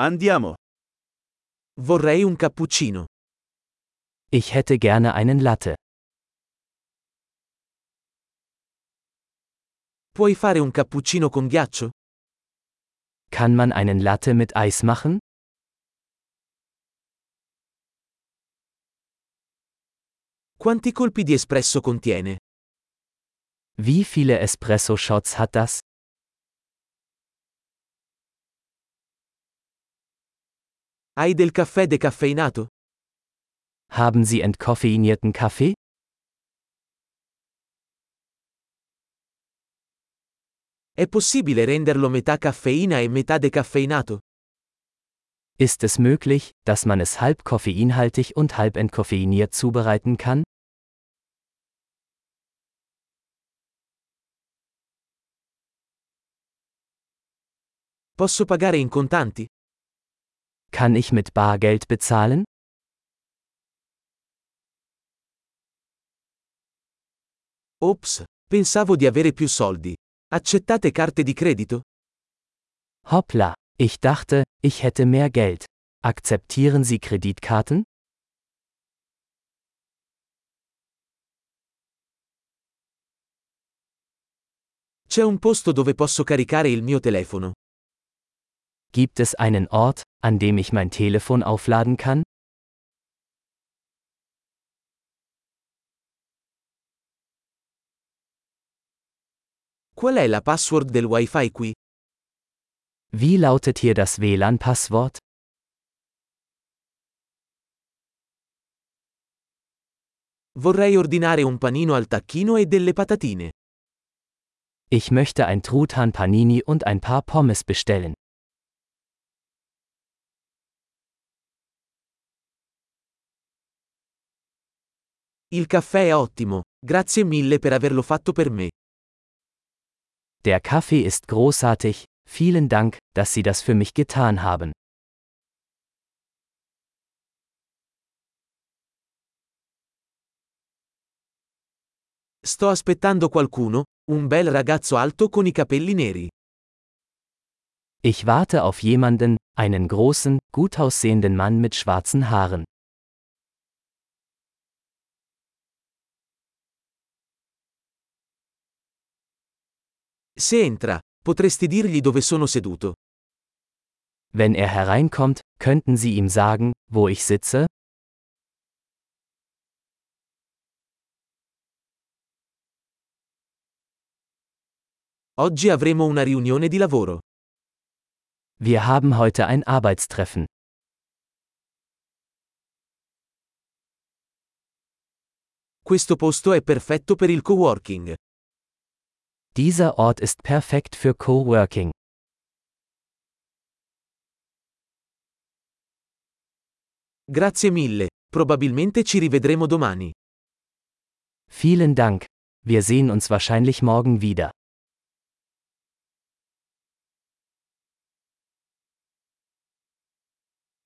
Andiamo. 0.00 0.54
Vorrei 1.80 2.22
un 2.22 2.36
cappuccino. 2.36 3.06
Ich 4.30 4.54
hätte 4.54 4.78
gerne 4.78 5.12
einen 5.12 5.40
Latte. 5.40 5.74
Puoi 10.14 10.36
fare 10.36 10.60
un 10.60 10.70
cappuccino 10.70 11.28
con 11.28 11.48
ghiaccio? 11.48 11.90
Kann 13.28 13.56
man 13.56 13.72
einen 13.72 13.98
Latte 13.98 14.34
mit 14.34 14.54
Eis 14.54 14.84
machen? 14.84 15.18
Quanti 20.58 20.92
colpi 20.92 21.24
di 21.24 21.32
espresso 21.32 21.80
contiene? 21.80 22.36
Wie 23.80 24.04
viele 24.04 24.38
Espresso-Shots 24.38 25.38
hat 25.38 25.56
das? 25.56 25.80
Hai 31.18 31.34
del 31.34 31.50
caffè 31.50 31.88
decaffeinato? 31.88 32.68
Haben 33.90 34.24
Sie 34.24 34.40
entkoffeinierten 34.40 35.32
Kaffee? 35.32 35.72
È 40.92 41.08
possibile 41.08 41.64
renderlo 41.64 42.08
metà 42.08 42.36
caffeina 42.38 43.00
e 43.00 43.08
metà 43.08 43.38
decaffeinato? 43.38 44.20
Ist 45.58 45.82
es 45.82 45.98
möglich, 45.98 46.52
dass 46.64 46.84
man 46.84 47.00
es 47.00 47.20
halb 47.20 47.42
koffeinhaltig 47.42 48.36
und 48.36 48.56
halb 48.56 48.76
entkoffeiniert 48.76 49.52
zubereiten 49.52 50.16
kann? 50.16 50.44
Posso 58.14 58.44
pagare 58.44 58.76
in 58.76 58.88
contanti? 58.88 59.48
Kann 60.70 60.94
ich 60.94 61.12
mit 61.12 61.32
Bargeld 61.34 61.88
bezahlen? 61.88 62.44
Ops, 67.80 68.24
pensavo 68.48 68.96
di 68.96 69.06
avere 69.06 69.32
più 69.32 69.46
soldi. 69.48 69.94
Accettate 70.32 70.90
carte 70.90 71.22
di 71.22 71.32
credito? 71.32 71.82
Hoppla, 73.10 73.54
ich 73.78 73.98
dachte, 74.00 74.44
ich 74.62 74.82
hätte 74.82 75.06
mehr 75.06 75.30
Geld. 75.30 75.64
Akzeptieren 76.02 76.84
Sie 76.84 76.98
Kreditkarten? 76.98 77.84
C'è 85.08 85.22
un 85.22 85.38
posto 85.38 85.72
dove 85.72 85.94
posso 85.94 86.22
caricare 86.22 86.68
il 86.68 86.82
mio 86.82 87.00
telefono. 87.00 87.52
Gibt 88.92 89.20
es 89.20 89.34
einen 89.34 89.68
Ort, 89.68 90.02
an 90.22 90.38
dem 90.38 90.56
ich 90.58 90.72
mein 90.72 90.90
Telefon 90.90 91.42
aufladen 91.42 91.96
kann? 91.96 92.22
Qual 99.94 100.16
è 100.16 100.26
la 100.28 100.40
password 100.40 100.90
del 100.90 101.06
Wi-Fi 101.06 101.50
qui? 101.50 101.72
Wie 103.10 103.36
lautet 103.36 103.78
hier 103.78 103.94
das 103.94 104.20
WLAN-Passwort? 104.20 105.18
Vorrei 110.60 110.96
ordinare 110.96 111.42
un 111.42 111.58
panino 111.58 111.94
al 111.94 112.06
tacchino 112.06 112.56
e 112.56 112.66
delle 112.66 112.92
patatine. 112.92 113.50
Ich 114.90 115.10
möchte 115.10 115.46
ein 115.46 115.62
Truthahn 115.62 116.12
Panini 116.12 116.62
und 116.62 116.86
ein 116.86 117.00
paar 117.00 117.22
Pommes 117.22 117.62
bestellen. 117.64 118.14
Il 125.50 125.66
caffè 125.66 126.08
è 126.08 126.14
ottimo, 126.14 126.64
grazie 126.78 127.24
mille 127.24 127.58
per 127.58 127.72
averlo 127.72 128.02
fatto 128.02 128.32
per 128.32 128.50
me. 128.50 128.68
Der 130.42 130.60
Kaffee 130.60 131.06
ist 131.06 131.26
großartig, 131.26 132.04
vielen 132.28 132.68
Dank, 132.68 132.98
dass 133.14 133.32
Sie 133.32 133.42
das 133.42 133.62
für 133.62 133.74
mich 133.74 133.94
getan 133.94 134.42
haben. 134.42 134.72
Sto 142.44 142.68
aspettando 142.68 143.30
qualcuno, 143.30 143.84
un 144.10 144.26
bel 144.26 144.50
ragazzo 144.50 144.96
alto 144.96 145.30
con 145.30 145.46
i 145.46 145.52
capelli 145.52 145.94
neri. 145.94 146.28
Ich 148.02 148.26
warte 148.26 148.64
auf 148.64 148.82
jemanden, 148.82 149.36
einen 149.56 149.88
großen, 149.88 150.38
gut 150.52 150.78
aussehenden 150.78 151.36
Mann 151.36 151.58
mit 151.58 151.74
schwarzen 151.74 152.28
Haaren. 152.28 152.64
Se 160.40 160.60
entra, 160.62 161.00
potresti 161.20 161.66
dirgli 161.66 162.00
dove 162.00 162.20
sono 162.20 162.46
seduto. 162.46 162.94
Wenn 164.32 164.54
er 164.54 164.68
hereinkommt, 164.68 165.40
könnten 165.58 165.96
Sie 165.96 166.14
ihm 166.16 166.28
sagen, 166.28 166.70
wo 166.88 167.08
ich 167.08 167.24
sitze? 167.24 167.66
Oggi 175.40 175.70
avremo 175.70 176.04
una 176.04 176.22
riunione 176.22 176.68
di 176.68 176.76
lavoro. 176.78 177.18
Wir 178.60 178.86
haben 178.86 179.16
heute 179.18 179.46
ein 179.46 179.64
Arbeitstreffen. 179.64 180.46
Questo 185.82 186.16
posto 186.16 186.52
è 186.52 186.62
perfetto 186.62 187.16
per 187.16 187.30
il 187.30 187.42
coworking. 187.42 188.14
Dieser 189.58 189.98
Ort 189.98 190.20
ist 190.20 190.44
perfekt 190.44 190.94
für 190.94 191.14
Coworking. 191.14 191.90
Grazie 197.26 197.72
mille, 197.72 198.06
probabilmente 198.30 199.02
ci 199.02 199.18
rivedremo 199.18 199.66
domani. 199.66 200.12
Vielen 201.50 201.96
Dank. 201.96 202.26
Wir 202.64 202.82
sehen 202.84 203.10
uns 203.10 203.30
wahrscheinlich 203.30 203.82
morgen 203.82 204.20
wieder. 204.20 204.52